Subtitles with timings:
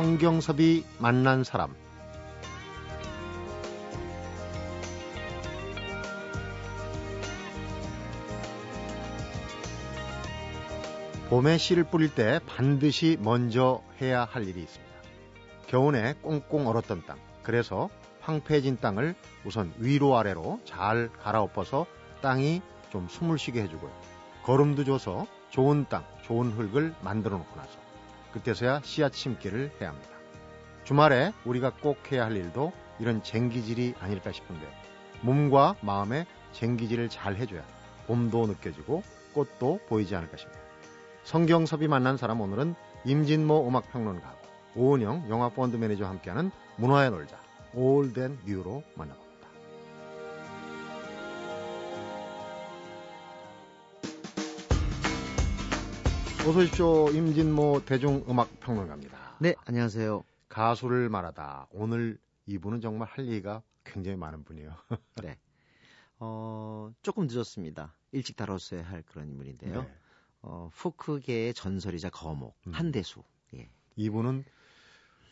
[0.00, 1.74] 성경섭이 만난 사람
[11.28, 14.94] 봄에 씨를 뿌릴 때 반드시 먼저 해야 할 일이 있습니다.
[15.66, 17.18] 겨우내 꽁꽁 얼었던 땅.
[17.42, 17.90] 그래서
[18.22, 21.84] 황폐해진 땅을 우선 위로 아래로 잘 갈아엎어서
[22.22, 23.92] 땅이 좀 숨을 쉬게 해주고요.
[24.44, 27.89] 거름도 줘서 좋은 땅, 좋은 흙을 만들어 놓고 나서
[28.32, 30.10] 그때서야 씨앗 심기를 해야 합니다.
[30.84, 34.66] 주말에 우리가 꼭 해야 할 일도 이런 쟁기질이 아닐까 싶은데
[35.22, 37.62] 몸과 마음에 쟁기질을 잘 해줘야
[38.06, 39.02] 봄도 느껴지고
[39.34, 40.60] 꽃도 보이지 않을까 싶네요.
[41.24, 42.74] 성경섭이 만난 사람 오늘은
[43.04, 44.38] 임진모 음악평론가고
[44.76, 47.38] 오은영 영화펀드 매니저와 함께하는 문화의 놀자
[47.74, 49.29] 올덴 뉴로 만나봅니다.
[56.50, 57.08] 어서 오십시오.
[57.10, 59.36] 임진모 대중음악평론가입니다.
[59.38, 60.24] 네, 안녕하세요.
[60.48, 61.68] 가수를 말하다.
[61.70, 64.74] 오늘 이분은 정말 할 얘기가 굉장히 많은 분이에요.
[65.22, 65.38] 네.
[66.18, 67.94] 어, 조금 늦었습니다.
[68.10, 69.82] 일찍 다뤘어야 할 그런 인물인데요.
[69.82, 69.94] 네.
[70.42, 72.72] 어, 포크계의 전설이자 거목 음.
[72.72, 73.22] 한대수.
[73.54, 73.70] 예.
[73.94, 74.44] 이분은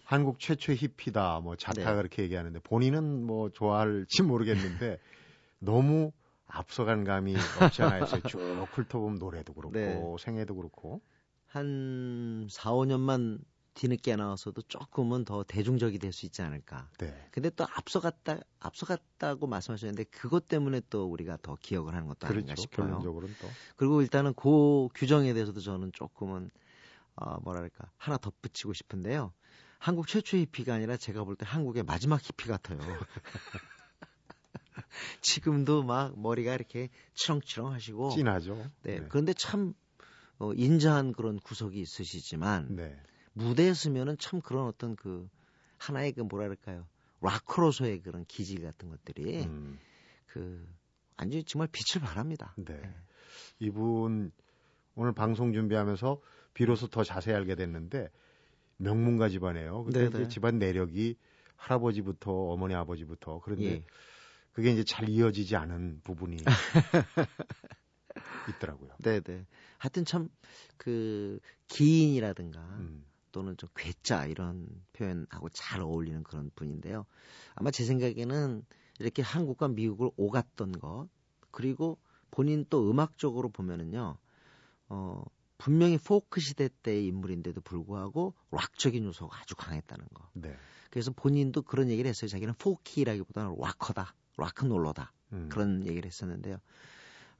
[0.04, 1.96] 한국 최초의 히피다, 뭐 자타 네.
[1.96, 5.00] 그렇게 얘기하는데 본인은 뭐 좋아할지 모르겠는데
[5.58, 6.12] 너무
[6.48, 8.20] 앞서간 감이 없지 않아 있어요.
[8.22, 8.38] 쭉
[8.72, 10.16] 훑어보면 노래도 그렇고 네.
[10.18, 11.00] 생애도 그렇고
[11.46, 13.40] 한 4, 5년만
[13.74, 16.90] 뒤늦게 나와서도 조금은 더 대중적이 될 수 있지 않을까.
[16.98, 17.28] 네.
[17.30, 22.38] 근데 또 앞서갔다 앞서갔다고 말씀하셨는데 그것 때문에 또 우리가 더 기억을 하는 것도 그렇죠.
[22.38, 22.86] 아닌가 싶어요.
[22.86, 23.48] 결론적으로는 또.
[23.76, 26.50] 그리고 일단은 그 규정에 대해서도 저는 조금은
[27.16, 29.32] 어 뭐랄까 하나 덧붙이고 싶은데요.
[29.78, 32.78] 한국 최초의 히피가 아니라 제가 볼 때 한국의 마지막 히피 같아요.
[35.20, 38.70] 지금도 막 머리가 이렇게 치렁치렁 하시고 진하죠.
[38.82, 39.00] 네.
[39.00, 39.06] 네.
[39.08, 39.74] 그런데 참
[40.38, 42.96] 어, 인자한 그런 구석이 있으시지만 네.
[43.32, 45.28] 무대에 서면은 참 그런 어떤 그
[45.78, 46.86] 하나의 그 뭐랄까요
[47.20, 49.78] 락커로서의 그런 기질 같은 것들이 음.
[50.26, 50.66] 그
[51.16, 52.54] 완전히 정말 빛을 발합니다.
[52.56, 52.80] 네.
[52.80, 52.94] 네.
[53.58, 54.30] 이분
[54.94, 56.20] 오늘 방송 준비하면서
[56.54, 58.10] 비로소 더 자세히 알게 됐는데
[58.78, 59.84] 명문가 집안이에요.
[59.84, 60.28] 근데 네, 이제 네.
[60.28, 61.16] 집안 내력이
[61.56, 63.84] 할아버지부터 어머니 아버지부터 그런데 예.
[64.58, 66.36] 그게 이제 잘 이어지지 않은 부분이
[68.58, 68.90] 있더라고요.
[68.98, 69.46] 네네.
[69.78, 70.28] 하여튼 참
[70.76, 71.38] 그
[71.68, 73.04] 기인이라든가 음.
[73.30, 77.06] 또는 좀 괴짜 이런 표현하고 잘 어울리는 그런 분인데요.
[77.54, 78.64] 아마 제 생각에는
[78.98, 81.08] 이렇게 한국과 미국을 오갔던 것
[81.52, 81.96] 그리고
[82.32, 84.18] 본인 또 음악적으로 보면은요.
[84.88, 85.22] 어
[85.56, 90.28] 분명히 포크 시대 때의 인물인데도 불구하고 락적인 요소가 아주 강했다는 거.
[90.32, 90.56] 네.
[90.90, 92.28] 그래서 본인도 그런 얘기를 했어요.
[92.28, 95.48] 자기는 folkie라기보다는 로커다, rock'n'roller다 음.
[95.50, 96.58] 그런 얘기를 했었는데요.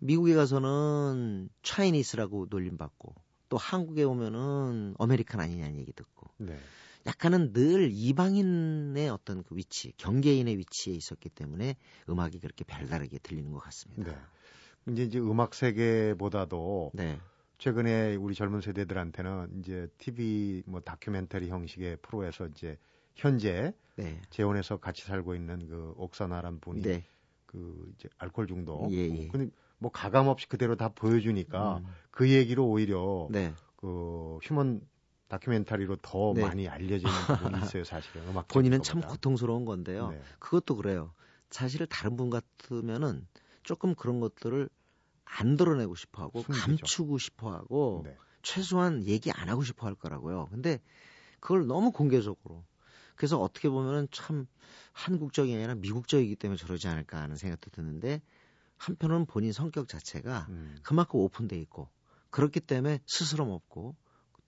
[0.01, 3.15] 미국에 가서는 Chinese라고 놀림받고
[3.49, 6.59] 또 한국에 오면은 American 아니냐는 얘기 듣고 네.
[7.07, 11.77] 약간은 늘 이방인의 어떤 그 위치, 경계인의 위치에 있었기 때문에
[12.09, 14.13] 음악이 그렇게 별다르게 들리는 것 같습니다.
[14.13, 14.93] 네.
[14.93, 17.19] 이제 이제 음악 세계보다도 네.
[17.59, 22.79] 최근에 우리 젊은 세대들한테는 이제 TV 뭐 다큐멘터리 형식의 프로에서 이제
[23.19, 24.21] 현재 네.
[24.31, 27.05] 재혼해서 같이 살고 있는 그 옥사나란 분이 네.
[27.47, 28.93] 그 이제 알코올 중독.
[28.93, 29.29] 예, 예.
[29.29, 31.87] 근데 뭐 가감 없이 그대로 다 보여주니까 음.
[32.13, 33.53] 그 얘기로 오히려 네.
[33.77, 34.81] 그 휴먼
[35.27, 36.43] 다큐멘터리로 더 네.
[36.43, 38.27] 많이 알려지는 부분이 있어요, 사실은.
[38.29, 40.11] 음악 본인은 참 고통스러운 건데요.
[40.11, 40.23] 네.
[40.39, 41.13] 그것도 그래요.
[41.51, 43.27] 사실 다른 분 같으면은
[43.63, 44.69] 조금 그런 것들을
[45.25, 48.17] 안 드러내고 싶어 하고 감추고 싶어 하고 네.
[48.43, 50.47] 최소한 얘기 안 하고 싶어 할 거라고요.
[50.51, 50.81] 근데
[51.41, 52.65] 그걸 너무 공개적으로
[53.19, 54.47] 그래서 어떻게 보면은 참
[54.93, 58.23] 한국적이 아니라 미국적이기 때문에 저러지 않을까 하는 생각도 드는데
[58.77, 60.77] 한편으로는 본인 성격 자체가 음.
[60.85, 61.89] 그만큼 오픈돼 있고
[62.31, 63.97] 그렇기 때문에 스스럼 없고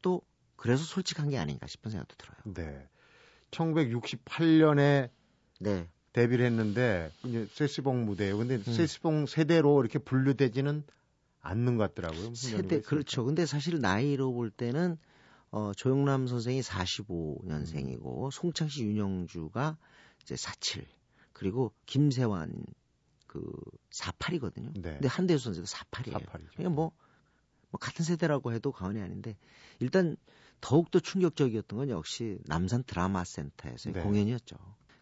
[0.03, 0.22] 또
[0.54, 2.38] 그래서 솔직한 게 아닌가 싶은 생각도 들어요.
[2.54, 2.88] 네.
[3.50, 5.11] 1968년에
[5.58, 5.88] 네.
[6.12, 8.38] 데뷔를 했는데 이제 세스봉 무대예요.
[8.38, 8.62] 근데 음.
[8.62, 10.84] 세스봉 세대로 이렇게 분류되지는
[11.40, 12.34] 않는 것 같더라고요.
[12.34, 13.25] 세대 그렇죠.
[13.25, 14.96] 근데 사실 나이로 볼 때는
[15.50, 18.31] 어 조영남 선생이 45년생이고 음.
[18.31, 19.76] 송창식 윤영주가
[20.23, 20.87] 이제 47
[21.32, 22.64] 그리고 김세환
[23.26, 23.50] 그
[23.91, 24.73] 48이거든요.
[24.75, 24.93] 네.
[24.94, 26.25] 근데 한대수 선수도 48이에요.
[26.25, 26.49] 48이죠.
[26.52, 26.93] 그러니까 뭐,
[27.70, 29.37] 뭐 같은 세대라고 해도 과언이 아닌데
[29.79, 30.17] 일단
[30.61, 34.03] 더욱더 충격적이었던 건 역시 남산 드라마 센터에서의 네.
[34.03, 34.56] 공연이었죠.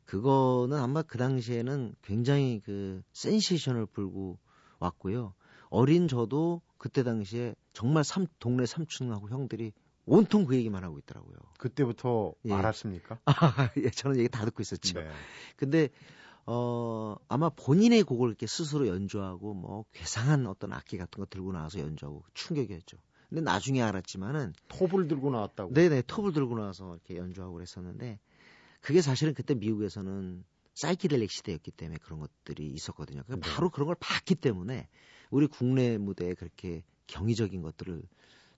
[0.04, 4.38] 그거는 아마 그 당시에는 굉장히 그 센세이션을 불고
[4.78, 5.34] 왔고요.
[5.68, 9.72] 어린 저도 그때 당시에 정말 삼, 동네 삼촌하고 형들이
[10.08, 11.36] 온통 그 얘기만 하고 있더라고요.
[11.58, 12.52] 그때부터 예.
[12.52, 13.20] 알았습니까?
[13.24, 13.32] 아,
[13.76, 14.98] 예, 저는 얘기 다 듣고 있었죠.
[15.00, 15.10] 네.
[15.56, 15.90] 근데
[16.46, 21.78] 어, 아마 본인의 곡을 이렇게 스스로 연주하고 뭐 괴상한 어떤 악기 같은 거 들고 나와서
[21.78, 22.96] 연주하고 충격이었죠.
[23.28, 25.74] 근데 나중에 알았지만은 톱을 들고 나왔다고.
[25.74, 28.18] 네네 톱을 들고 나와서 이렇게 연주하고 그랬었는데
[28.80, 33.22] 그게 사실은 그때 미국에서는 사이키델릭 시대였기 때문에 그런 것들이 있었거든요.
[33.26, 33.36] 네.
[33.40, 34.88] 바로 그런 걸 봤기 때문에
[35.30, 38.02] 우리 국내 무대에 그렇게 경이적인 것들을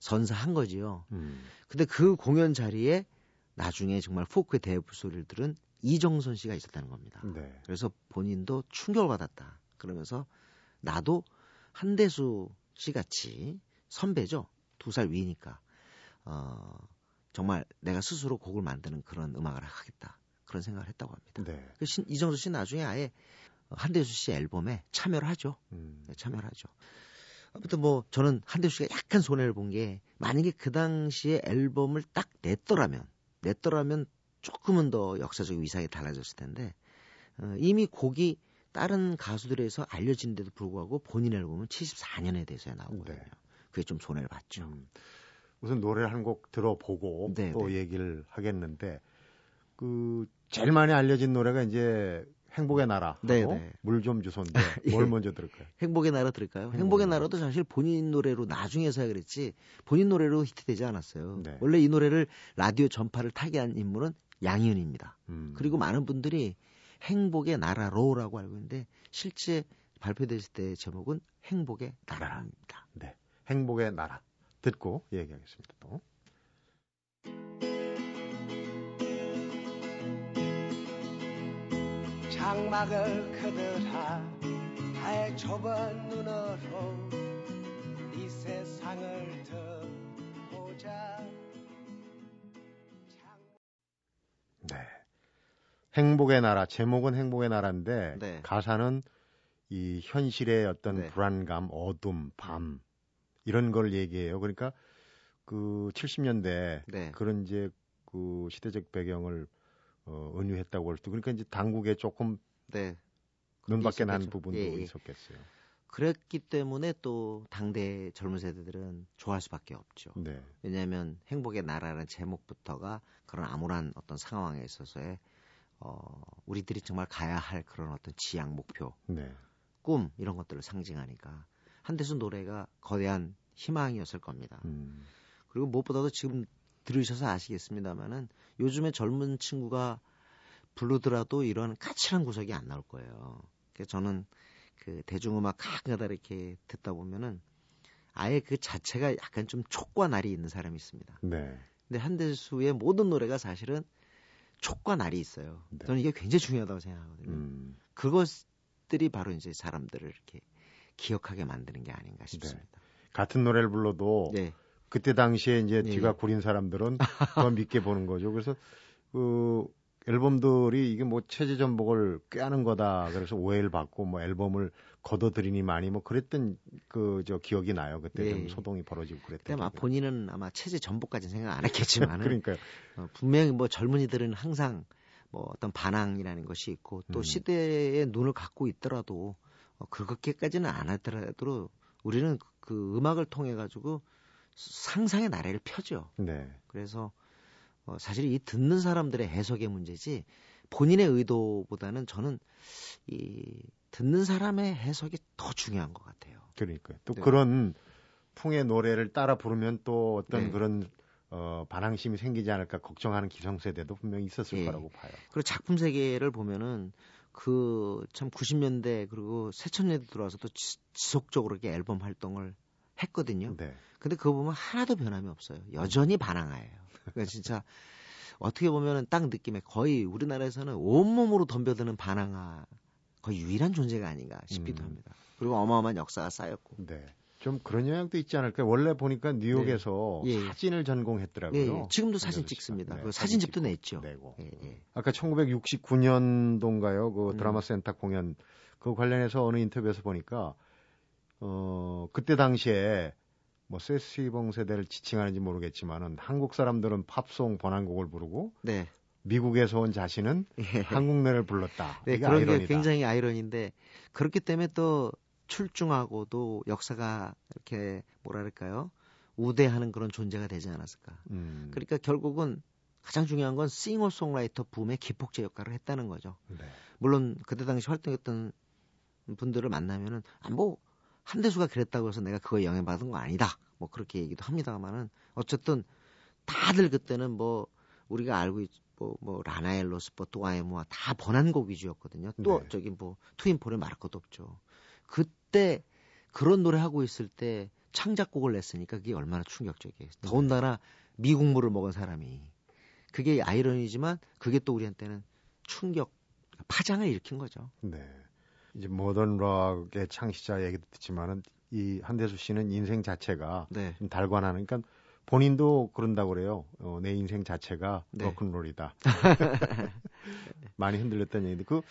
[0.01, 1.05] 선사한 거지요.
[1.13, 1.41] 음.
[1.69, 3.05] 근데 그 공연 자리에
[3.55, 7.21] 나중에 정말 포크의 대부 소리를 들은 이정선 씨가 있었다는 겁니다.
[7.23, 7.57] 네.
[7.63, 9.59] 그래서 본인도 충격을 받았다.
[9.77, 10.25] 그러면서
[10.81, 11.23] 나도
[11.71, 13.59] 한대수 씨 같이
[13.89, 14.47] 선배죠.
[14.79, 15.59] 두 살 위니까
[16.25, 16.77] 어,
[17.33, 20.17] 정말 내가 스스로 곡을 만드는 그런 음악을 하겠다.
[20.45, 21.43] 그런 생각을 했다고 합니다.
[21.43, 21.71] 네.
[21.77, 23.11] 그 신, 이정수 씨 나중에 아예
[23.69, 25.55] 한대수 씨 앨범에 참여를 하죠.
[25.71, 26.03] 음.
[26.07, 26.67] 네, 참여를 하죠.
[27.53, 33.05] 아무튼 뭐 저는 한대수 씨가 약간 손해를 본 게 만약에 그 당시에 앨범을 딱 냈더라면
[33.41, 34.05] 냈더라면
[34.41, 36.73] 조금은 더 역사적 위상이 달라졌을 텐데
[37.37, 38.37] 어, 이미 곡이
[38.71, 43.17] 다른 가수들에서 알려진데도 불구하고 본인 앨범은 74년에 대해서 나오거든요.
[43.17, 43.25] 네.
[43.71, 44.63] 그게 좀 손해를 봤죠.
[44.63, 44.87] 음.
[45.61, 47.75] 우선 노래를 한곡 들어보고 네, 또 네.
[47.75, 48.99] 얘기를 하겠는데
[49.75, 53.17] 그 제일 많이 알려진 노래가 이제 행복의 나라.
[53.21, 53.71] 네, 네.
[53.81, 54.51] 물좀 주소인데
[54.91, 55.09] 뭘 예.
[55.09, 55.65] 먼저 들을까요?
[55.81, 56.65] 행복의 나라 들을까요?
[56.65, 59.53] 행복의, 행복의 나라도 사실 본인 노래로 나중에서야 그랬지
[59.85, 61.41] 본인 노래로 히트되지 않았어요.
[61.43, 61.57] 네.
[61.61, 64.13] 원래 이 노래를 라디오 전파를 타게 한 인물은
[64.43, 65.17] 양희은입니다.
[65.29, 65.53] 음.
[65.55, 66.55] 그리고 많은 분들이
[67.03, 69.63] 행복의 나라로라고 알고 있는데 실제
[69.99, 72.87] 발표됐을 때 제목은 행복의 나라입니다.
[72.93, 73.15] 네.
[73.49, 74.21] 행복의 나라
[74.61, 75.73] 듣고 얘기하겠습니다.
[75.79, 76.01] 또.
[82.41, 84.19] 장막을 그들하
[84.95, 87.07] 달 좁은 눈으로
[88.15, 89.43] 이 세상을
[90.49, 91.19] 보자
[94.61, 94.75] 네.
[95.93, 98.39] 행복의 나라 제목은 행복의 나라인데 네.
[98.41, 99.03] 가사는
[99.69, 101.09] 이 현실의 어떤 네.
[101.11, 102.81] 불안감, 어둠, 밤
[103.45, 104.39] 이런 걸 얘기해요.
[104.39, 104.73] 그러니까
[105.45, 107.11] 그 70년대 네.
[107.11, 107.69] 그런 이제
[108.05, 109.45] 그 시대적 배경을
[110.05, 112.37] 어, 은유했다고 할 수도 그러니까 이제 당국에 조금
[112.67, 112.97] 네.
[113.67, 114.81] 눈밖에 난 부분도 예, 예.
[114.83, 115.37] 있었겠어요.
[115.87, 120.11] 그랬기 때문에 또 당대 젊은 세대들은 좋아할 수밖에 없죠.
[120.15, 120.41] 네.
[120.63, 125.19] 왜냐하면 행복의 나라라는 제목부터가 그런 암울한 어떤 상황에 있어서의
[125.79, 129.33] 어, 우리들이 정말 가야 할 그런 어떤 지향 목표, 네.
[129.81, 131.45] 꿈 이런 것들을 상징하니까
[131.81, 134.61] 한대수 노래가 거대한 희망이었을 겁니다.
[134.65, 135.03] 음.
[135.49, 136.45] 그리고 무엇보다도 지금
[136.85, 138.27] 들으셔서 아시겠습니다만은
[138.59, 139.99] 요즘에 젊은 친구가
[140.75, 143.41] 부르더라도 이런 까칠한 구석이 안 나올 거예요.
[143.73, 144.25] 그래서 저는
[144.79, 147.41] 그 대중음악 가끔가다 이렇게 듣다 보면은
[148.13, 151.19] 아예 그 자체가 약간 좀 촉과 날이 있는 사람이 있습니다.
[151.21, 151.57] 네.
[151.87, 153.83] 근데 한대수의 모든 노래가 사실은
[154.57, 155.63] 촉과 날이 있어요.
[155.69, 155.85] 네.
[155.85, 157.29] 저는 이게 굉장히 중요하다고 생각하거든요.
[157.29, 157.77] 음.
[157.93, 160.39] 그것들이 바로 이제 사람들을 이렇게
[160.97, 162.69] 기억하게 만드는 게 아닌가 싶습니다.
[162.71, 162.81] 네.
[163.13, 164.53] 같은 노래를 불러도 네.
[164.91, 165.89] 그때 당시에 이제 네.
[165.89, 166.97] 뒤가 구린 사람들은
[167.35, 168.31] 더 믿게 보는 거죠.
[168.33, 168.55] 그래서
[169.13, 169.65] 그
[170.05, 173.09] 앨범들이 이게 뭐 체제 전복을 꾀하는 거다.
[173.13, 174.69] 그래서 오해를 받고 뭐 앨범을
[175.01, 176.57] 걷어들이니 많이 뭐 그랬던
[176.89, 178.01] 그 저 기억이 나요.
[178.01, 178.29] 그때 네.
[178.31, 179.57] 좀 소동이 벌어지고 그랬던.
[179.57, 182.57] 아마 본인은 아마 체제 전복까지 생각 안 했겠지만 그러니까요.
[182.97, 184.83] 어, 분명히 뭐 젊은이들은 항상
[185.29, 187.23] 뭐 어떤 반항이라는 것이 있고 또 음.
[187.23, 189.37] 시대의 눈을 갖고 있더라도
[189.77, 191.69] 어, 그렇게까지는 안 하더라도
[192.03, 194.01] 우리는 그 음악을 통해 가지고
[194.55, 196.09] 상상의 나래를 펴죠.
[196.17, 196.49] 네.
[196.67, 197.11] 그래서
[197.85, 200.23] 어, 사실 이 듣는 사람들의 해석의 문제지
[200.69, 202.39] 본인의 의도보다는 저는
[203.07, 206.39] 이 듣는 사람의 해석이 더 중요한 것 같아요.
[206.55, 206.97] 그러니까요.
[207.03, 207.21] 또 네.
[207.21, 207.73] 그런
[208.35, 210.51] 풍의 노래를 따라 부르면 또 어떤 네.
[210.51, 210.89] 그런
[211.29, 214.65] 어, 반항심이 생기지 않을까 걱정하는 기성세대도 분명히 있었을 네.
[214.65, 215.11] 거라고 봐요.
[215.29, 216.91] 그리고 작품 세계를 보면은
[217.31, 222.55] 그 참 90년대 그리고 새천년대 들어와서 또 지, 속적으로 이렇게 앨범 활동을
[223.01, 223.55] 했거든요.
[223.57, 223.73] 네.
[224.01, 225.59] 근데 그거 보면 하나도 변함이 없어요.
[225.73, 226.71] 여전히 반항아예요.
[227.05, 227.63] 그러니까 진짜
[228.39, 232.65] 어떻게 보면은 딱 느낌에 거의 우리나라에서는 온몸으로 덤벼드는 반항아
[233.21, 234.87] 거의 유일한 존재가 아닌가 싶기도 음.
[234.87, 235.13] 합니다.
[235.37, 236.77] 그리고 어마어마한 역사가 쌓였고.
[236.87, 237.05] 네.
[237.37, 238.67] 좀 그런 영향도 있지 않을까요?
[238.67, 240.31] 원래 보니까 뉴욕에서 네.
[240.31, 240.47] 예.
[240.47, 241.61] 사진을 전공했더라고요.
[241.61, 241.87] 예, 예.
[241.89, 242.95] 지금도 사진 찍습니다.
[242.95, 243.99] 네, 그 사진집도 냈죠.
[243.99, 244.35] 내고.
[244.39, 244.81] 예, 예.
[244.95, 247.13] 아까 1969년도인가요?
[247.13, 247.37] 그 음.
[247.37, 248.35] 드라마 센터 공연
[248.79, 250.55] 그 관련해서 어느 인터뷰에서 보니까
[251.39, 253.13] 어 그때 당시에
[253.71, 258.89] 뭐 세시봉 세대를 지칭하는지 모르겠지만은 한국 사람들은 팝송 번안곡을 부르고 네.
[259.21, 260.81] 미국에서 온 자신은 예.
[260.81, 262.01] 한국 노래를 불렀다.
[262.05, 262.57] 네, 그런 아이러니다.
[262.57, 263.71] 게 굉장히 아이러니인데
[264.11, 265.13] 그렇기 때문에 또
[265.47, 268.91] 출중하고도 역사가 이렇게 뭐랄까요
[269.37, 271.17] 우대하는 그런 존재가 되지 않았을까.
[271.29, 271.69] 음.
[271.71, 272.61] 그러니까 결국은
[273.01, 276.35] 가장 중요한 건 싱어송라이터 붐의 기폭제 역할을 했다는 거죠.
[276.47, 276.57] 네.
[276.99, 278.51] 물론 그때 당시 활동했던
[279.37, 280.75] 분들을 만나면은 아, 뭐
[281.23, 283.57] 한대수가 그랬다고 해서 내가 그거에 영향받은 거 아니다.
[283.77, 285.83] 뭐 그렇게 얘기도 합니다만은 어쨌든
[286.45, 287.67] 다들 그때는 뭐
[288.09, 292.31] 우리가 알고 있, 뭐, 뭐 라나엘 로스퍼 또아에모아 다 번안곡 위주였거든요.
[292.43, 292.69] 또 네.
[292.69, 294.59] 저기 뭐 트윈폴에 말할 것도 없죠.
[295.07, 295.83] 그때
[296.31, 300.09] 그런 노래 하고 있을 때 창작곡을 냈으니까 그게 얼마나 충격적이에요.
[300.09, 300.17] 네.
[300.21, 300.79] 더군다나
[301.17, 302.41] 미국물을 먹은 사람이
[303.11, 305.23] 그게 아이러니지만 그게 또 우리한테는
[305.63, 306.11] 충격
[306.67, 307.69] 파장을 일으킨 거죠.
[307.81, 308.07] 네.
[308.75, 313.95] 이제 모던 락의 창시자 얘기도 듣지만은 이 한대수 씨는 인생 자체가 네.
[313.97, 314.87] 좀 달관하는 그러니까
[315.25, 316.65] 본인도 그런다고 그래요.
[316.79, 318.25] 어, 내 인생 자체가 네.
[318.25, 318.93] 로큰롤이다.
[320.75, 321.81] 많이 흔들렸다는 얘기인데 그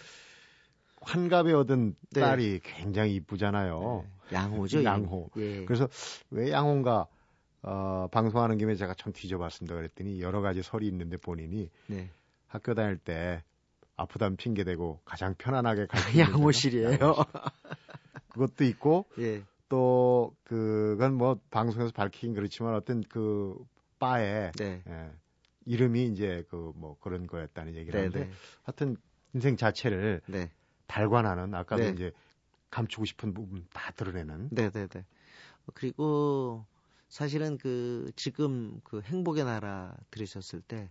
[1.00, 2.20] 환갑에 얻은 네.
[2.20, 4.04] 딸이 굉장히 이쁘잖아요.
[4.04, 4.36] 네.
[4.36, 4.84] 양호죠.
[4.84, 5.30] 양호.
[5.36, 5.64] 예.
[5.64, 5.88] 그래서
[6.30, 7.06] 왜 양호인가
[7.62, 9.74] 어, 방송하는 김에 제가 참 뒤져봤습니다.
[9.74, 12.10] 그랬더니 여러 가지 설이 있는데 본인이 네.
[12.46, 13.42] 학교 다닐 때
[14.00, 17.14] 아프다면 핑계 대고 가장 편안하게 갈 양호실이에요.
[18.28, 19.42] 그것도 있고 예.
[19.68, 23.56] 또 그건 뭐 방송에서 밝히긴 그렇지만 어떤 그
[23.98, 24.82] 바에 네.
[24.88, 25.10] 예,
[25.66, 28.30] 이름이 이제 그 뭐 그런 거였다는 얘기를 네, 하는데 네.
[28.62, 28.96] 하여튼
[29.34, 30.50] 인생 자체를 네.
[30.86, 31.90] 달관하는 아까도 네.
[31.90, 32.12] 이제
[32.70, 34.48] 감추고 싶은 부분 다 드러내는.
[34.50, 34.88] 네네네.
[34.88, 35.04] 네,
[35.74, 36.64] 그리고
[37.08, 40.90] 사실은 그 지금 그 행복의 나라 들으셨을 때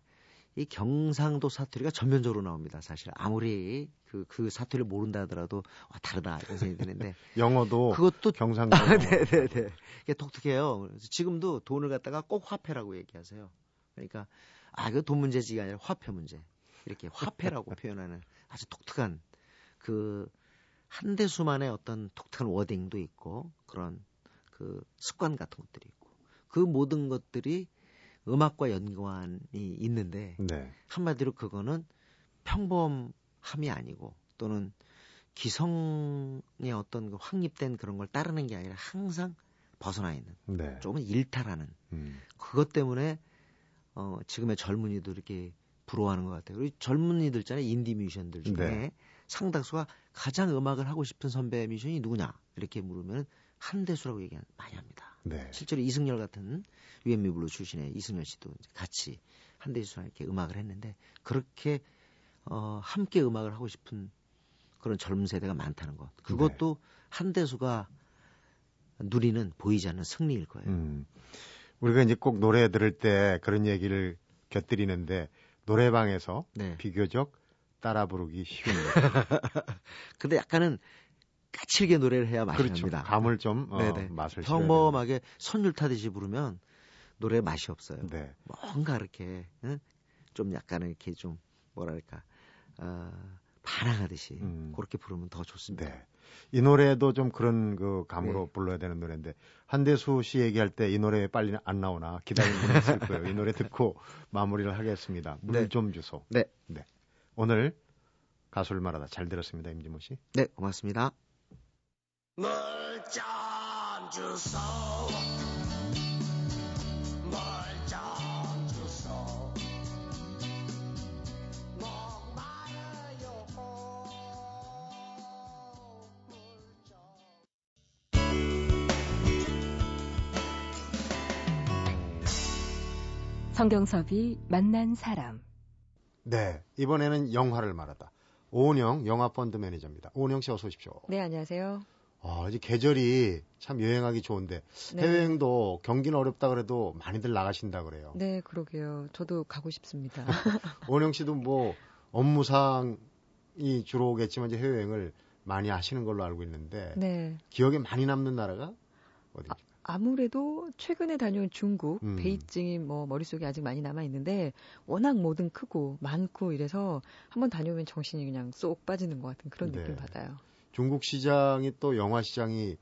[0.59, 2.81] 이 경상도 사투리가 전면적으로 나옵니다.
[2.81, 8.75] 사실 아무리 그, 그 사투리를 모른다 하더라도 와, 다르다 이런 생각이 드는데 영어도 그것도 경상도
[8.75, 9.69] 아, 네네네
[10.03, 10.79] 이게 독특해요.
[10.79, 13.49] 그래서 지금도 돈을 갖다가 꼭 화폐라고 얘기하세요.
[13.95, 14.27] 그러니까
[14.71, 16.41] 아그돈 문제지가 아니라 화폐 문제
[16.85, 19.21] 이렇게 화폐라고 표현하는 아주 독특한
[19.79, 20.29] 그
[20.89, 24.03] 한 대수만의 어떤 독특한 워딩도 있고 그런
[24.51, 26.09] 그 습관 같은 것들이 있고
[26.49, 27.67] 그 모든 것들이
[28.27, 30.71] 음악과 연관이 있는데 네.
[30.87, 31.85] 한마디로 그거는
[32.43, 34.73] 평범함이 아니고 또는
[35.35, 39.35] 기성의 어떤 그 확립된 그런 걸 따르는 게 아니라 항상
[39.79, 40.77] 벗어나 있는 네.
[40.81, 42.19] 조금은 일탈하는 음.
[42.37, 43.19] 그것 때문에
[43.95, 45.53] 어, 지금의 젊은이들 이렇게
[45.85, 46.59] 부러워하는 것 같아요.
[46.59, 47.65] 우리 젊은이들 있잖아요.
[47.65, 48.91] 인디 뮤지션들 중에 네.
[49.27, 53.25] 상당수가 가장 음악을 하고 싶은 선배 뮤지션이 누구냐 이렇게 물으면
[53.57, 55.08] 한대수라고 얘기 많이 합니다.
[55.23, 55.47] 네.
[55.51, 56.63] 실제로 이승열 같은
[57.05, 59.19] 유앤미 블루 출신의 이승열 씨도 같이
[59.57, 61.79] 한대수랑 이렇게 음악을 했는데 그렇게
[62.45, 64.09] 어, 함께 음악을 하고 싶은
[64.79, 66.09] 그런 젊은 세대가 많다는 것.
[66.23, 66.87] 그것도 네.
[67.09, 67.87] 한대수가
[68.99, 70.69] 누리는 보이지 않는 승리일 거예요.
[70.69, 71.05] 음.
[71.79, 74.17] 우리가 이제 꼭 노래 들을 때 그런 얘기를
[74.49, 75.29] 곁들이는데
[75.65, 76.75] 노래방에서 네.
[76.77, 77.31] 비교적
[77.79, 79.23] 따라 부르기 쉬운 노래.
[80.17, 80.79] 근데 약간은
[81.51, 82.87] 까칠게 노래를 해야 맛이 그렇죠.
[82.87, 83.03] 납니다.
[83.03, 83.79] 감을 좀 어,
[84.09, 86.59] 맛을 평범하게 선율 타듯이 부르면
[87.17, 88.05] 노래 맛이 없어요.
[88.07, 88.33] 네.
[88.43, 89.79] 뭔가 이렇게 응?
[90.33, 91.37] 좀 약간 이렇게 좀
[91.73, 92.23] 뭐랄까
[92.79, 93.11] 어,
[93.63, 94.73] 반항하듯이 음.
[94.75, 95.85] 그렇게 부르면 더 좋습니다.
[95.89, 96.05] 네.
[96.51, 98.51] 이 노래도 좀 그런 그 감으로 네.
[98.53, 99.33] 불러야 되는 노래인데
[99.65, 103.25] 한대수 씨 얘기할 때 이 노래 빨리 안 나오나 기다리는 분 있을 거예요.
[103.27, 103.95] 이 노래 듣고
[104.29, 105.39] 마무리를 하겠습니다.
[105.41, 105.91] 물좀 네.
[105.93, 106.23] 주소.
[106.29, 106.43] 네.
[106.67, 106.85] 네.
[107.35, 107.75] 오늘
[108.51, 109.71] 가수를 말하다 잘 들었습니다.
[109.71, 110.17] 임진모 씨.
[110.33, 111.11] 네, 고맙습니다.
[112.39, 112.49] 물좀
[114.13, 114.57] 주소.
[117.25, 119.09] 물좀 주소.
[121.79, 123.45] 목말라요.
[133.51, 135.41] 성경섭이 만난 사람.
[136.23, 138.09] 네, 이번에는 영화를 말하다.
[138.51, 140.11] 오은영 영화 펀드 매니저입니다.
[140.13, 141.01] 오은영 씨 어서 오십시오.
[141.09, 141.98] 네, 안녕하세요.
[142.21, 144.61] 아, 이제 계절이 참 여행하기 좋은데
[144.95, 145.01] 네.
[145.01, 148.11] 해외여행도 경기는 어렵다 그래도 많이들 나가신다 그래요.
[148.15, 149.07] 네, 그러게요.
[149.13, 150.25] 저도 가고 싶습니다.
[150.89, 151.75] 오은영 씨도 뭐
[152.11, 152.97] 업무상이
[153.85, 157.37] 주로 오겠지만 이제 해외여행을 많이 하시는 걸로 알고 있는데 네.
[157.49, 158.73] 기억에 많이 남는 나라가
[159.33, 159.51] 어디죠?
[159.51, 162.17] 아, 아무래도 최근에 다녀온 중국, 음.
[162.17, 164.53] 베이징이 뭐 머릿속에 아직 많이 남아 있는데
[164.85, 169.79] 워낙 뭐든 크고 많고 이래서 한번 다녀오면 정신이 그냥 쏙 빠지는 것 같은 그런 네.
[169.79, 170.37] 느낌 받아요.
[170.71, 172.77] 중국 시장이 또 영화 시장이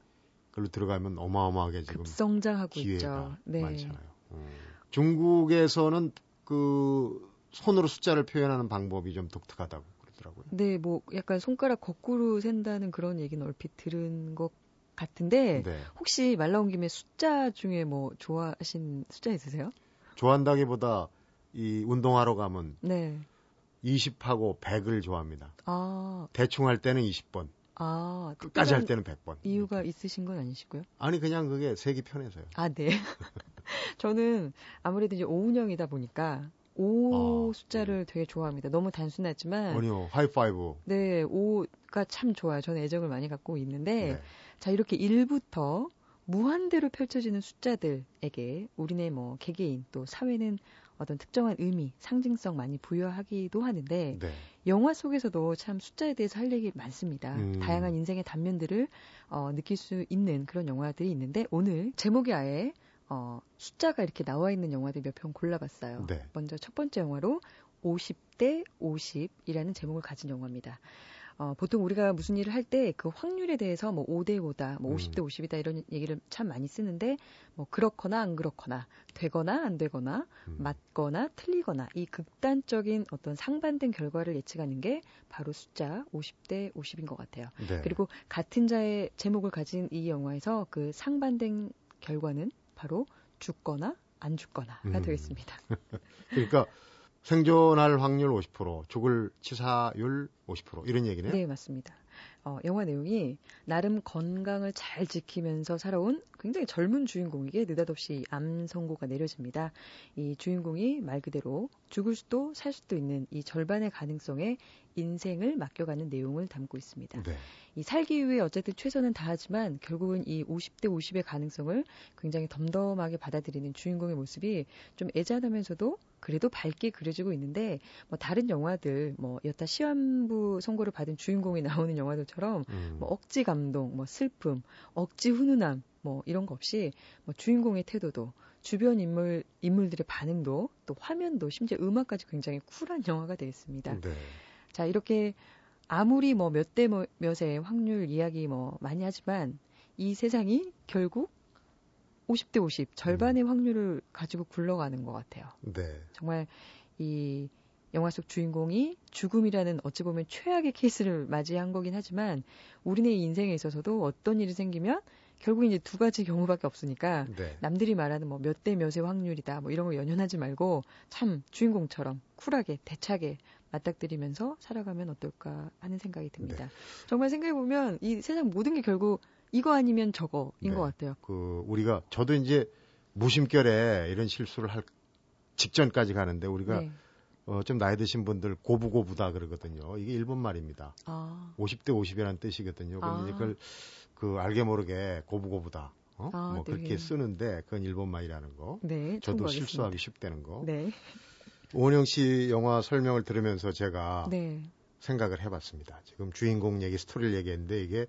[0.51, 3.37] 그걸로 들어가면 어마어마하게 지금 급성장하고 기회가 있죠.
[3.43, 3.61] 네.
[3.61, 4.07] 많잖아요.
[4.31, 4.57] 음.
[4.91, 6.11] 중국에서는
[6.45, 10.45] 그 손으로 숫자를 표현하는 방법이 좀 독특하다고 그러더라고요.
[10.49, 14.51] 네, 뭐 약간 손가락 거꾸로 센다는 그런 얘기는 얼핏 들은 것
[14.95, 15.79] 같은데 네.
[15.99, 19.71] 혹시 말 나온 김에 숫자 중에 뭐 좋아하신 숫자 있으세요?
[20.15, 21.07] 좋아한다기보다
[21.53, 23.19] 이 운동하러 가면 네.
[23.83, 25.53] 20하고 100을 좋아합니다.
[25.65, 26.27] 아.
[26.33, 27.47] 대충 할 때는 20번.
[27.79, 29.35] 아, 끝까지 할 때는 100번.
[29.43, 29.89] 이유가 이렇게.
[29.89, 30.81] 있으신 건 아니시고요?
[30.99, 32.43] 아니 그냥 그게 색이 편해서요.
[32.55, 32.89] 아, 네.
[33.97, 34.53] 저는
[34.83, 38.05] 아무래도 이제 오운영이다 보니까 5 아, 숫자를 네.
[38.05, 38.69] 되게 좋아합니다.
[38.69, 40.07] 너무 단순하지만 아니요.
[40.11, 40.75] 하이파이브.
[40.85, 42.61] 네, 5가 참 좋아요.
[42.61, 44.21] 저는 애정을 많이 갖고 있는데 네.
[44.59, 45.89] 자, 이렇게 1부터
[46.25, 50.59] 무한대로 펼쳐지는 숫자들에게 우리네 뭐 개개인 또 사회는
[50.97, 54.31] 어떤 특정한 의미, 상징성 많이 부여하기도 하는데 네.
[54.65, 57.35] 영화 속에서도 참 숫자에 대해서 할 얘기 많습니다.
[57.35, 57.59] 음.
[57.59, 58.87] 다양한 인생의 단면들을
[59.29, 62.73] 어, 느낄 수 있는 그런 영화들이 있는데 오늘 제목이 아예
[63.09, 66.05] 어, 숫자가 이렇게 나와 있는 영화들 몇 편 골라봤어요.
[66.07, 66.23] 네.
[66.33, 67.39] 먼저 첫 번째 영화로
[67.83, 70.79] 50대 50이라는 제목을 가진 영화입니다.
[71.39, 75.19] 어, 보통 우리가 무슨 일을 할 때 그 확률에 대해서 뭐 5대 5다, 뭐 50대
[75.19, 75.27] 음.
[75.27, 77.17] 50이다 이런 얘기를 참 많이 쓰는데
[77.55, 80.55] 뭐 그렇거나 안 그렇거나 되거나 안 되거나 음.
[80.59, 87.47] 맞거나 틀리거나 이 극단적인 어떤 상반된 결과를 예측하는 게 바로 숫자 50대 50인 것 같아요.
[87.67, 87.81] 네.
[87.83, 91.69] 그리고 같은 자의 제목을 가진 이 영화에서 그 상반된
[92.01, 93.05] 결과는 바로
[93.39, 95.01] 죽거나 안 죽거나가 음.
[95.03, 95.55] 되겠습니다.
[96.31, 96.65] 그러니까
[97.27, 101.33] 생존할 확률 50%, 죽을 치사율 50% 이런 얘기네요.
[101.33, 101.93] 네, 맞습니다.
[102.45, 109.73] 어, 영화 내용이 나름 건강을 잘 지키면서 살아온 굉장히 젊은 주인공에게 느닷없이 암 선고가 내려집니다.
[110.15, 114.55] 이 주인공이 말 그대로 죽을 수도 살 수도 있는 이 절반의 가능성에
[114.95, 117.23] 인생을 맡겨가는 내용을 담고 있습니다.
[117.23, 117.35] 네.
[117.75, 121.83] 이 살기 위해 어쨌든 최선은 다하지만 결국은 이 50대 50의 가능성을
[122.17, 124.65] 굉장히 덤덤하게 받아들이는 주인공의 모습이
[124.95, 127.79] 좀 애잔하면서도 그래도 밝게 그려지고 있는데
[128.09, 132.97] 뭐 다른 영화들 뭐 여타 시한부 선고를 받은 주인공이 나오는 영화들처럼 음.
[132.99, 134.61] 뭐 억지 감동, 뭐 슬픔,
[134.93, 136.91] 억지 훈훈함 뭐 이런 거 없이
[137.23, 144.01] 뭐 주인공의 태도도 주변 인물 인물들의 반응도 또 화면도 심지어 음악까지 굉장히 쿨한 영화가 되겠습니다.
[144.01, 144.11] 네.
[144.73, 145.33] 자 이렇게
[145.87, 149.57] 아무리 뭐 몇 대 몇의 확률 이야기 뭐 많이 하지만
[149.95, 151.31] 이 세상이 결국
[152.27, 153.49] 50대 50 절반의 음.
[153.49, 155.45] 확률을 가지고 굴러가는 것 같아요.
[155.61, 156.01] 네.
[156.13, 156.47] 정말
[156.99, 157.47] 이
[157.93, 162.43] 영화 속 주인공이 죽음이라는 어찌 보면 최악의 케이스를 맞이한 거긴 하지만
[162.83, 165.01] 우리네 인생에 있어서도 어떤 일이 생기면
[165.39, 167.55] 결국 이제 두 가지 경우밖에 없으니까 네.
[167.61, 172.79] 남들이 말하는 뭐 몇 대 몇의 확률이다 뭐 이런 거 연연하지 말고 참 주인공처럼 쿨하게
[172.83, 173.37] 대차게
[173.71, 176.65] 맞닥뜨리면서 살아가면 어떨까 하는 생각이 듭니다.
[176.65, 176.71] 네.
[177.07, 180.69] 정말 생각해 보면 이 세상 모든 게 결국 이거 아니면 저거인 네.
[180.71, 181.15] 것 같아요.
[181.21, 182.69] 그 우리가 저도 이제
[183.13, 184.83] 무심결에 이런 실수를 할
[185.55, 186.91] 직전까지 가는데 우리가 네.
[187.45, 189.97] 어, 좀 나이 드신 분들 고부고부다 그러거든요.
[189.97, 190.93] 이게 일본 말입니다.
[191.05, 191.53] 아.
[191.57, 192.99] 50대 50이라는 뜻이거든요.
[192.99, 193.23] 그럼 아.
[193.23, 193.55] 이제 그걸
[194.13, 195.93] 그 알게 모르게 고부고부다.
[196.17, 196.29] 어?
[196.33, 196.71] 아, 뭐 네.
[196.71, 198.79] 그렇게 쓰는데 그건 일본 말이라는 거.
[198.81, 200.63] 네, 저도 실수하기 쉽다는 거.
[200.65, 200.91] 네.
[201.73, 204.61] 오은영 씨 영화 설명을 들으면서 제가 네.
[204.99, 206.01] 생각을 해봤습니다.
[206.05, 208.07] 지금 주인공 얘기, 스토리를 얘기했는데 이게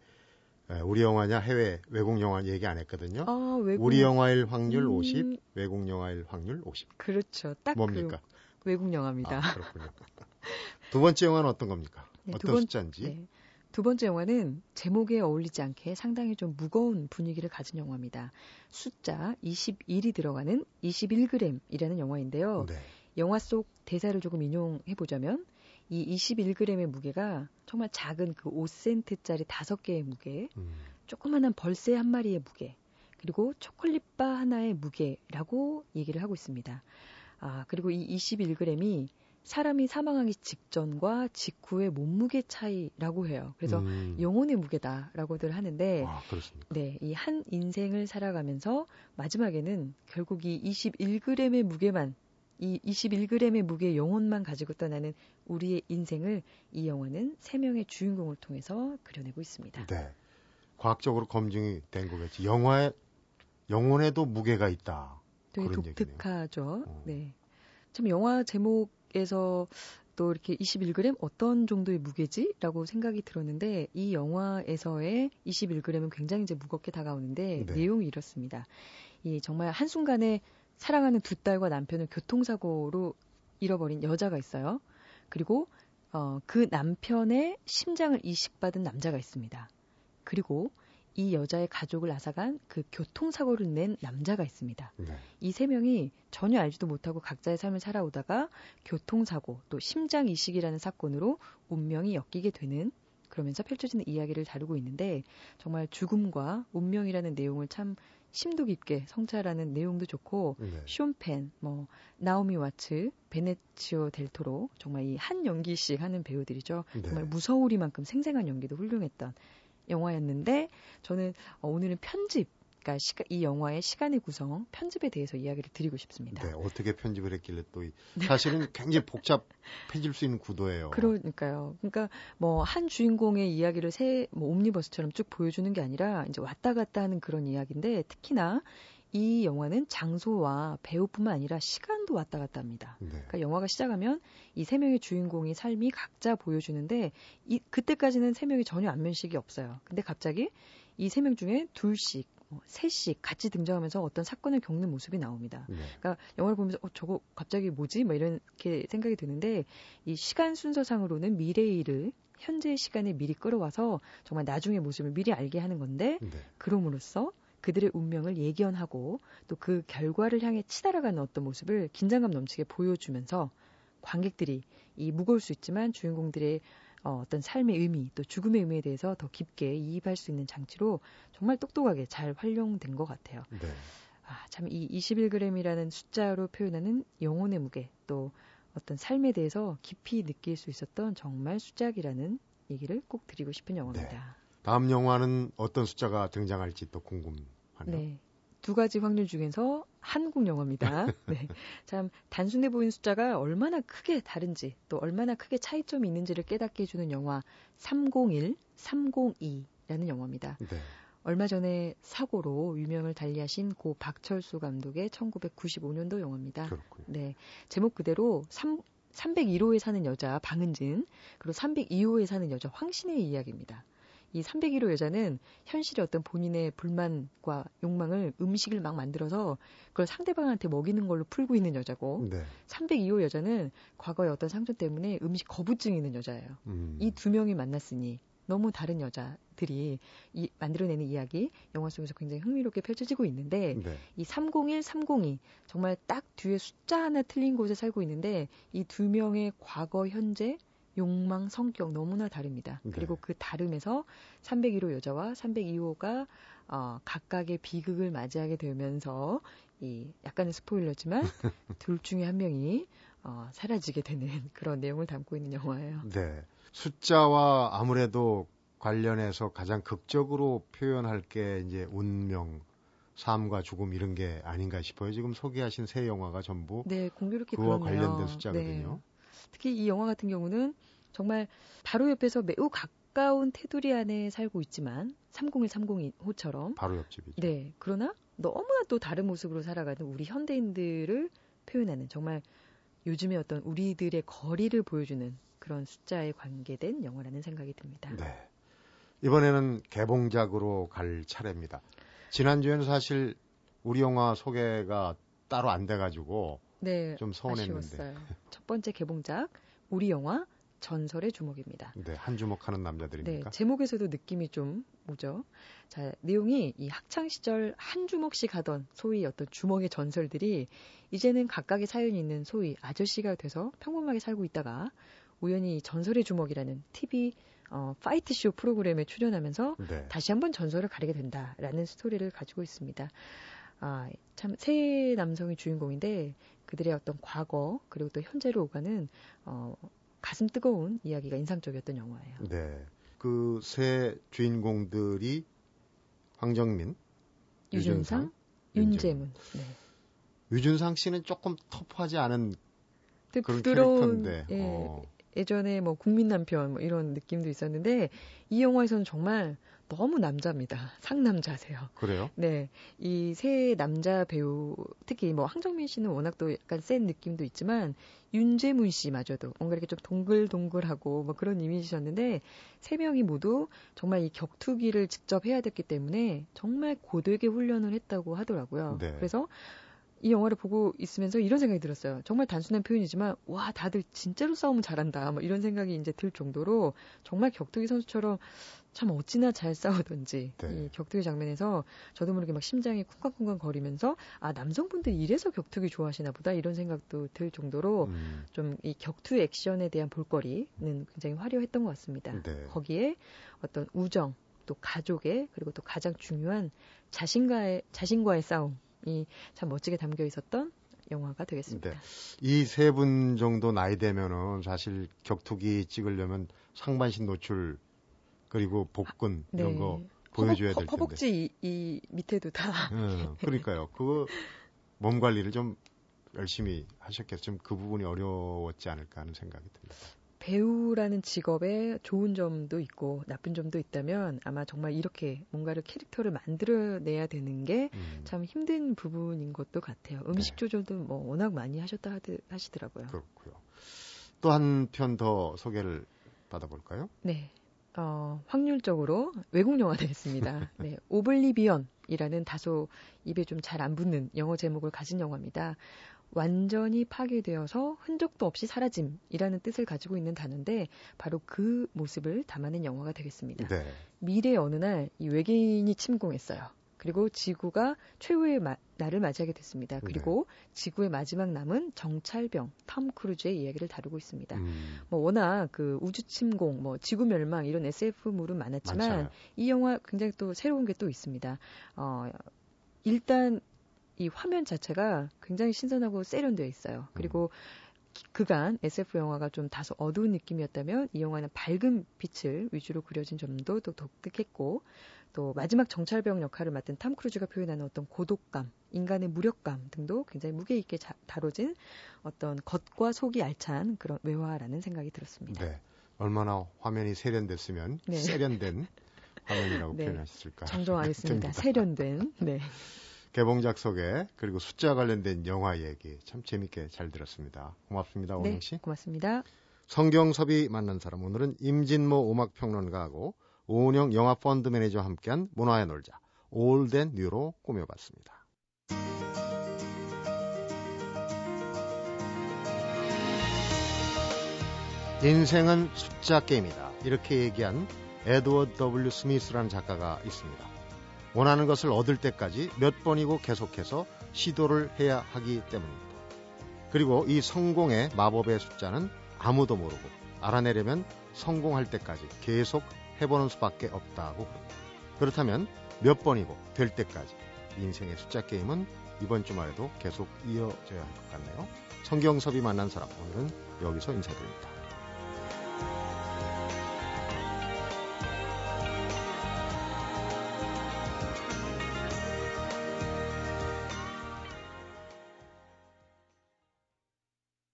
[0.85, 3.25] 우리 영화냐 해외 외국 영화 얘기 안 했거든요.
[3.27, 3.85] 아, 외국...
[3.85, 4.91] 우리 영화일 확률 음...
[4.91, 6.99] 50, 외국 영화일 확률 50.
[6.99, 7.55] 그렇죠.
[7.63, 8.21] 딱 뭡니까?
[8.61, 9.39] 그 외국 영화입니다.
[9.39, 9.89] 아, 그렇군요.
[10.91, 12.07] 두 번째 영화는 어떤 겁니까?
[12.25, 13.03] 네, 어떤 번, 숫자인지?
[13.03, 13.27] 네.
[13.73, 18.33] 두 번째 영화는 제목에 어울리지 않게 상당히 좀 무거운 분위기를 가진 영화입니다.
[18.69, 22.67] 숫자 21이 들어가는 21g이라는 영화인데요.
[22.69, 22.75] 네.
[23.17, 25.45] 영화 속 대사를 조금 인용해 보자면
[25.91, 30.75] 이 21g의 무게가 정말 작은 그 5센트짜리 5개의 무게, 음.
[31.07, 32.77] 조그만한 벌새 한 마리의 무게,
[33.19, 36.83] 그리고 초콜릿바 하나의 무게라고 얘기를 하고 있습니다.
[37.41, 39.09] 아, 그리고 이 21g이
[39.45, 43.55] 사람이 사망하기 직전과 직후의 몸무게 차이라고 해요.
[43.57, 44.17] 그래서 음.
[44.21, 46.21] 영혼의 무게다라고들 하는데, 아?
[46.69, 52.15] 네, 이 한 인생을 살아가면서 마지막에는 결국 이 21g의 무게만
[52.59, 55.15] 이 21g의 무게 영혼만 가지고 떠나는
[55.47, 56.43] 우리의 인생을
[56.73, 59.87] 이 영화는 세 명의 주인공을 통해서 그려내고 있습니다.
[59.87, 60.11] 네.
[60.77, 62.45] 과학적으로 검증이 된 거겠지.
[62.45, 62.93] 영화에
[63.71, 65.21] 영혼에도 무게가 있다.
[65.53, 66.85] 되게 독특하죠.
[66.87, 67.03] 어.
[67.05, 67.33] 네.
[67.93, 69.67] 참 영화 제목에서
[70.17, 72.53] 또 이렇게 21g 어떤 정도의 무게지?
[72.61, 77.75] 라고 생각이 들었는데 이 영화에서의 21g은 굉장히 이제 무겁게 다가오는데 네.
[77.75, 78.67] 내용이 이렇습니다.
[79.23, 80.41] 이 정말 한순간에
[80.79, 83.15] 사랑하는 두 딸과 남편을 교통사고로
[83.61, 84.81] 잃어버린 여자가 있어요.
[85.29, 85.69] 그리고
[86.13, 89.69] 어, 그 남편의 심장을 이식받은 남자가 있습니다.
[90.25, 90.71] 그리고
[91.15, 94.93] 이 여자의 가족을 앗아간 그 교통사고를 낸 남자가 있습니다.
[94.97, 95.17] 네.
[95.41, 98.49] 이세 명이 전혀 알지도 못하고 각자의 삶을 살아오다가
[98.85, 101.39] 교통사고 또 심장 이식이라는 사건으로
[101.69, 102.93] 운명이 엮이게 되는
[103.29, 105.25] 그러면서 펼쳐지는 이야기를 다루고 있는데
[105.59, 107.97] 정말 죽음과 운명이라는 내용을 참
[108.31, 110.83] 심도 깊게 성찰하는 내용도 좋고 네.
[110.87, 111.87] 쇼펜, 뭐
[112.19, 116.85] 나오미 와츠, 베네치오 델토로 정말 이 한 연기씩 하는 배우들이죠.
[116.95, 117.03] 네.
[117.03, 119.35] 정말 무서우리만큼 생생한 연기도 훌륭했던
[119.89, 120.69] 영화였는데
[121.03, 122.49] 저는 어, 오늘은 편집
[122.89, 126.43] 그러니까 시가, 이 영화의 시간의 구성, 편집에 대해서 이야기를 드리고 싶습니다.
[126.43, 127.85] 네, 어떻게 편집을 했길래 또
[128.27, 130.91] 사실은 굉장히 복잡해질 수 있는 구도예요.
[130.91, 131.77] 그러니까요.
[131.83, 137.21] 그러니까 뭐 한 주인공의 이야기를 새뭐 옴니버스처럼 쭉 보여주는 게 아니라 이제 왔다 갔다 하는
[137.21, 138.63] 그런 이야기인데 특히나
[139.13, 142.97] 이 영화는 장소와 배우뿐만 아니라 시간도 왔다 갔다 합니다.
[143.01, 143.09] 네.
[143.11, 144.21] 그러니까 영화가 시작하면
[144.55, 147.13] 이 세 명의 주인공의 삶이 각자 보여주는데
[147.47, 149.81] 이 그때까지는 세 명이 전혀 안면식이 없어요.
[149.85, 150.49] 근데 갑자기
[150.97, 155.67] 이 세 명 중에 둘씩 뭐 셋씩 같이 등장하면서 어떤 사건을 겪는 모습이 나옵니다.
[155.69, 155.77] 네.
[156.01, 158.05] 그러니까 영화를 보면서 어 저거 갑자기 뭐지?
[158.05, 159.65] 뭐 이렇게 생각이 드는데
[160.05, 165.79] 이 시간 순서상으로는 미래의 일을 현재의 시간에 미리 끌어와서 정말 나중의 모습을 미리 알게 하는
[165.79, 166.31] 건데 네.
[166.57, 173.51] 그럼으로써 그들의 운명을 예견하고 또 그 결과를 향해 치달아가는 어떤 모습을 긴장감 넘치게 보여주면서
[174.01, 174.63] 관객들이
[174.97, 176.61] 이 무거울 수 있지만 주인공들의
[177.05, 181.01] 어, 어떤 삶의 의미 또 죽음의 의미에 대해서 더 깊게 이입할 수 있는 장치로
[181.33, 183.45] 정말 똑똑하게 잘 활용된 것 같아요.
[183.51, 183.69] 네.
[184.23, 188.33] 아, 참 이 21g이라는 숫자로 표현하는 영혼의 무게 또
[188.75, 192.39] 어떤 삶에 대해서 깊이 느낄 수 있었던 정말 숫자기라는
[192.71, 194.19] 얘기를 꼭 드리고 싶은 영화입니다.
[194.19, 194.49] 네.
[194.63, 197.47] 다음 영화는 어떤 숫자가 등장할지 또 궁금하네요.
[197.85, 198.21] 네.
[198.63, 201.07] 두 가지 확률 중에서 한국 영화입니다.
[201.27, 201.49] 네.
[201.87, 207.43] 참 단순해 보이는 숫자가 얼마나 크게 다른지 또 얼마나 크게 차이점이 있는지를 깨닫게 해주는 영화
[207.77, 210.59] 301, 302라는 영화입니다.
[210.61, 210.79] 네.
[211.25, 216.67] 얼마 전에 사고로 유명을 달리하신 고 박철수 감독의 1995년도 영화입니다.
[216.67, 217.05] 그렇군요.
[217.07, 217.35] 네.
[217.69, 218.81] 제목 그대로 3,
[219.13, 221.07] 301호에 사는 여자 방은진
[221.39, 223.85] 그리고 302호에 사는 여자 황신의 이야기입니다.
[224.33, 231.25] 이 301호 여자는 현실의 어떤 본인의 불만과 욕망을 음식을 막 만들어서 그걸 상대방한테 먹이는 걸로
[231.29, 232.43] 풀고 있는 여자고 네.
[232.67, 236.49] 302호 여자는 과거의 어떤 상처 때문에 음식 거부증이 있는 여자예요.
[236.67, 236.97] 음.
[237.01, 239.99] 이두 명이 만났으니 너무 다른 여자들이
[240.33, 243.97] 이, 만들어내는 이야기 영화 속에서 굉장히 흥미롭게 펼쳐지고 있는데 네.
[244.17, 249.53] 이 301, 302 정말 딱 뒤에 숫자 하나 틀린 곳에 살고 있는데 이 두 명의
[249.59, 250.57] 과거, 현재
[250.99, 252.81] 욕망, 성격 너무나 다릅니다.
[252.83, 252.91] 네.
[252.93, 254.05] 그리고 그 다름에서
[254.43, 256.27] 301호 여자와 302호가
[256.69, 259.41] 어, 각각의 비극을 맞이하게 되면서
[259.81, 261.23] 이 약간의 스포일러지만
[261.79, 262.87] 둘 중에 한 명이
[263.23, 266.03] 어, 사라지게 되는 그런 내용을 담고 있는 영화예요.
[266.13, 266.45] 네.
[266.73, 268.47] 숫자와 아무래도
[268.79, 272.61] 관련해서 가장 극적으로 표현할 게 이제 운명,
[273.17, 275.11] 삶과 죽음 이런 게 아닌가 싶어요.
[275.13, 278.01] 지금 소개하신 세 영화가 전부 네, 공교롭게 그와 그러네요.
[278.01, 279.01] 관련된 숫자거든요.
[279.45, 279.49] 네.
[279.53, 280.75] 특히 이 영화 같은 경우는
[281.13, 281.47] 정말
[281.85, 287.41] 바로 옆에서 매우 가까운 테두리 안에 살고 있지만 301, 302호처럼 바로 옆집이죠.
[287.41, 287.73] 네.
[287.79, 291.29] 그러나 너무나 또 다른 모습으로 살아가는 우리 현대인들을
[291.67, 292.43] 표현하는 정말
[293.07, 298.11] 요즘의 어떤 우리들의 거리를 보여주는 그런 숫자에 관계된 영화라는 생각이 듭니다.
[298.17, 298.49] 네.
[299.23, 301.81] 이번에는 개봉작으로 갈 차례입니다.
[302.31, 303.35] 지난주에는 사실
[303.83, 305.17] 우리 영화 소개가
[305.49, 307.79] 따로 안 돼가지고 네, 좀 서운했는데.
[307.79, 308.15] 아쉬웠어요.
[308.51, 309.51] 첫 번째 개봉작
[309.91, 310.47] 우리 영화
[310.81, 311.93] 전설의 주먹입니다.
[311.97, 313.51] 네, 한 주먹하는 남자들입니까?
[313.51, 315.45] 네, 제목에서도 느낌이 좀 오죠.
[315.89, 320.69] 자, 내용이 이 학창 시절 한 주먹씩 하던 소위 어떤 주먹의 전설들이
[321.11, 324.91] 이제는 각각의 사연이 있는 소위 아저씨가 돼서 평범하게 살고 있다가
[325.41, 327.33] 우연히 전설의 주먹이라는 TV
[327.71, 330.07] 어, fight 쇼 프로그램에 출연하면서 네.
[330.09, 333.09] 다시 한번 전설을 가리게 된다라는 스토리를 가지고 있습니다.
[333.81, 336.35] 아, 참 세 남성이 주인공인데
[336.67, 339.09] 그들의 어떤 과거 그리고 또 현재로 오가는
[339.45, 339.75] 어,
[340.21, 342.37] 가슴 뜨거운 이야기가 인상적이었던 영화예요.
[342.49, 342.85] 네.
[343.19, 345.45] 그 세 주인공들이
[346.37, 346.95] 황정민,
[347.73, 348.31] 유준상,
[348.77, 349.33] 윤재문.
[349.55, 349.61] 네.
[350.53, 352.55] 유준상 씨는 조금 터프하지 않은
[353.33, 354.47] 그런 부드러운, 캐릭터인데.
[354.55, 355.03] 예, 어.
[355.37, 358.09] 예전에 뭐 국민 남편 뭐 이런 느낌도 있었는데
[358.51, 359.57] 이 영화에서는 정말
[359.89, 360.93] 너무 남자입니다.
[361.01, 361.79] 상남자세요.
[361.95, 362.31] 그래요?
[362.35, 362.69] 네.
[362.99, 367.95] 이 세 남자 배우, 특히 뭐 황정민 씨는 워낙 또 약간 센 느낌도 있지만
[368.35, 372.41] 윤재문 씨마저도 뭔가 이렇게 좀 동글동글하고 뭐 그런 이미지셨는데
[372.81, 378.99] 세 명이 모두 정말 이 격투기를 직접 해야 됐기 때문에 정말 고되게 훈련을 했다고 하더라고요.
[379.01, 379.13] 네.
[379.17, 379.49] 그래서
[380.23, 382.21] 이 영화를 보고 있으면서 이런 생각이 들었어요.
[382.25, 385.33] 정말 단순한 표현이지만 와 다들 진짜로 싸움을 잘한다.
[385.33, 388.39] 뭐 이런 생각이 이제 들 정도로 정말 격투기 선수처럼
[388.93, 390.69] 참 어찌나 잘 싸우던지 네.
[390.73, 396.53] 이 격투기 장면에서 저도 모르게 막 심장이 쿵쾅쿵쾅 거리면서 아 남성분들 이래서 격투기 좋아하시나 보다
[396.53, 398.45] 이런 생각도 들 정도로 음.
[398.53, 402.33] 좀이 격투 액션에 대한 볼거리는 굉장히 화려했던 것 같습니다.
[402.43, 402.65] 네.
[402.71, 403.17] 거기에
[403.63, 404.35] 어떤 우정
[404.67, 406.71] 또 가족의 그리고 또 가장 중요한
[407.11, 410.73] 자신과의 자신과의 싸움 이 참 멋지게 담겨 있었던
[411.11, 411.91] 영화가 되겠습니다.
[411.91, 411.97] 네.
[412.41, 417.79] 이세 분 정도 나이 되면은 사실 격투기 찍으려면 상반신 노출
[418.49, 419.79] 그리고 복근 아, 이런 네.
[419.79, 420.91] 거 보여줘야 될 텐데.
[420.91, 422.71] 허벅지 이, 이 밑에도 다.
[422.93, 423.89] 음, 그러니까요.
[423.93, 424.27] 그
[425.01, 425.77] 몸 관리를 좀
[426.35, 427.43] 열심히 하셨겠죠.
[427.43, 429.97] 좀 그 부분이 어려웠지 않을까 하는 생각이 듭니다.
[430.39, 437.65] 배우라는 직업에 좋은 점도 있고 나쁜 점도 있다면 아마 정말 이렇게 뭔가를 캐릭터를 만들어내야 되는
[437.65, 438.45] 게참 음.
[438.45, 440.21] 힘든 부분인 것도 같아요.
[440.29, 440.57] 음식 네.
[440.57, 443.07] 조절도 뭐 워낙 많이 하셨다 하드, 하시더라고요.
[443.09, 443.55] 그렇고요.
[444.41, 446.05] 또 한 편 더 소개를
[446.49, 447.09] 받아볼까요?
[447.23, 447.51] 네.
[447.97, 450.71] 어, 확률적으로 외국 영화 되겠습니다.
[450.79, 452.87] 네, Oblivion이라는 다소
[453.25, 455.75] 입에 좀 잘 안 붙는 영어 제목을 가진 영화입니다.
[456.33, 463.67] 완전히 파괴되어서 흔적도 없이 사라짐이라는 뜻을 가지고 있는 단어인데 바로 그 모습을 담아낸 영화가 되겠습니다.
[463.69, 463.85] 네.
[464.21, 466.61] 미래 어느 날 이 외계인이 침공했어요.
[466.97, 470.01] 그리고 지구가 최후의 마, 날을 맞이하게 됐습니다.
[470.01, 470.71] 그리고 네.
[470.75, 474.57] 지구의 마지막 남은 정찰병 탐 크루즈의 이야기를 다루고 있습니다.
[474.57, 474.99] 음.
[475.09, 479.29] 뭐 워낙 그 우주 침공, 뭐 지구 멸망 이런 SF물은 많았지만 많잖아요.
[479.57, 481.59] 이 영화 굉장히 또 새로운 게 또 있습니다.
[481.97, 482.31] 어,
[483.05, 483.61] 일단
[484.19, 487.09] 이 화면 자체가 굉장히 신선하고 세련되어 있어요.
[487.15, 487.51] 그리고
[488.33, 493.93] 그간 SF 영화가 좀 다소 어두운 느낌이었다면 이 영화는 밝은 빛을 위주로 그려진 점도 또
[493.93, 494.83] 독특했고
[495.35, 500.77] 또 마지막 정찰병 역할을 맡은 탐 크루즈가 표현하는 어떤 고독감, 인간의 무력감 등도 굉장히 무게
[500.77, 501.77] 있게 자, 다뤄진
[502.23, 505.65] 어떤 겉과 속이 알찬 그런 외화라는 생각이 들었습니다.
[505.65, 505.81] 네.
[506.19, 508.17] 얼마나 화면이 세련됐으면 네.
[508.17, 508.87] 세련된
[509.45, 510.07] 화면이라고 네.
[510.07, 510.67] 표현하셨을까?
[510.67, 511.53] 정정하겠습니다.
[511.53, 512.33] 세련된.
[512.41, 512.59] 네.
[513.39, 517.77] 개봉작 소개 그리고 숫자 관련된 영화 얘기 참 재밌게 잘 들었습니다.
[517.87, 518.79] 고맙습니다, 오영 네, 씨.
[518.79, 519.45] 고맙습니다.
[519.87, 523.37] 성경섭이 만난 사람 오늘은 임진모 음악평론가하고
[523.69, 526.19] 오은영 영화 펀드 매니저와 함께한 문화의 놀자
[526.51, 528.45] 올덴 뉴로 꾸며봤습니다.
[535.23, 536.91] 인생은 숫자 게임이다.
[537.05, 537.87] 이렇게 얘기한
[538.27, 539.11] 에드워드 W.
[539.11, 540.68] 스미스라는 작가가 있습니다.
[541.39, 546.09] 원하는 것을 얻을 때까지 몇 번이고 계속해서 시도를 해야 하기 때문입니다.
[546.91, 550.03] 그리고 이 성공의 마법의 숫자는 아무도 모르고
[550.41, 552.83] 알아내려면 성공할 때까지 계속
[553.21, 554.75] 해보는 수밖에 없다고 그럽니다.
[555.21, 555.69] 그렇다면
[556.01, 557.37] 몇 번이고 될 때까지
[557.79, 558.85] 인생의 숫자 게임은
[559.23, 561.69] 이번 주말에도 계속 이어져야 할 것 같네요.
[562.03, 564.69] 성경섭이 만난 사람 오늘은 여기서 인사드립니다.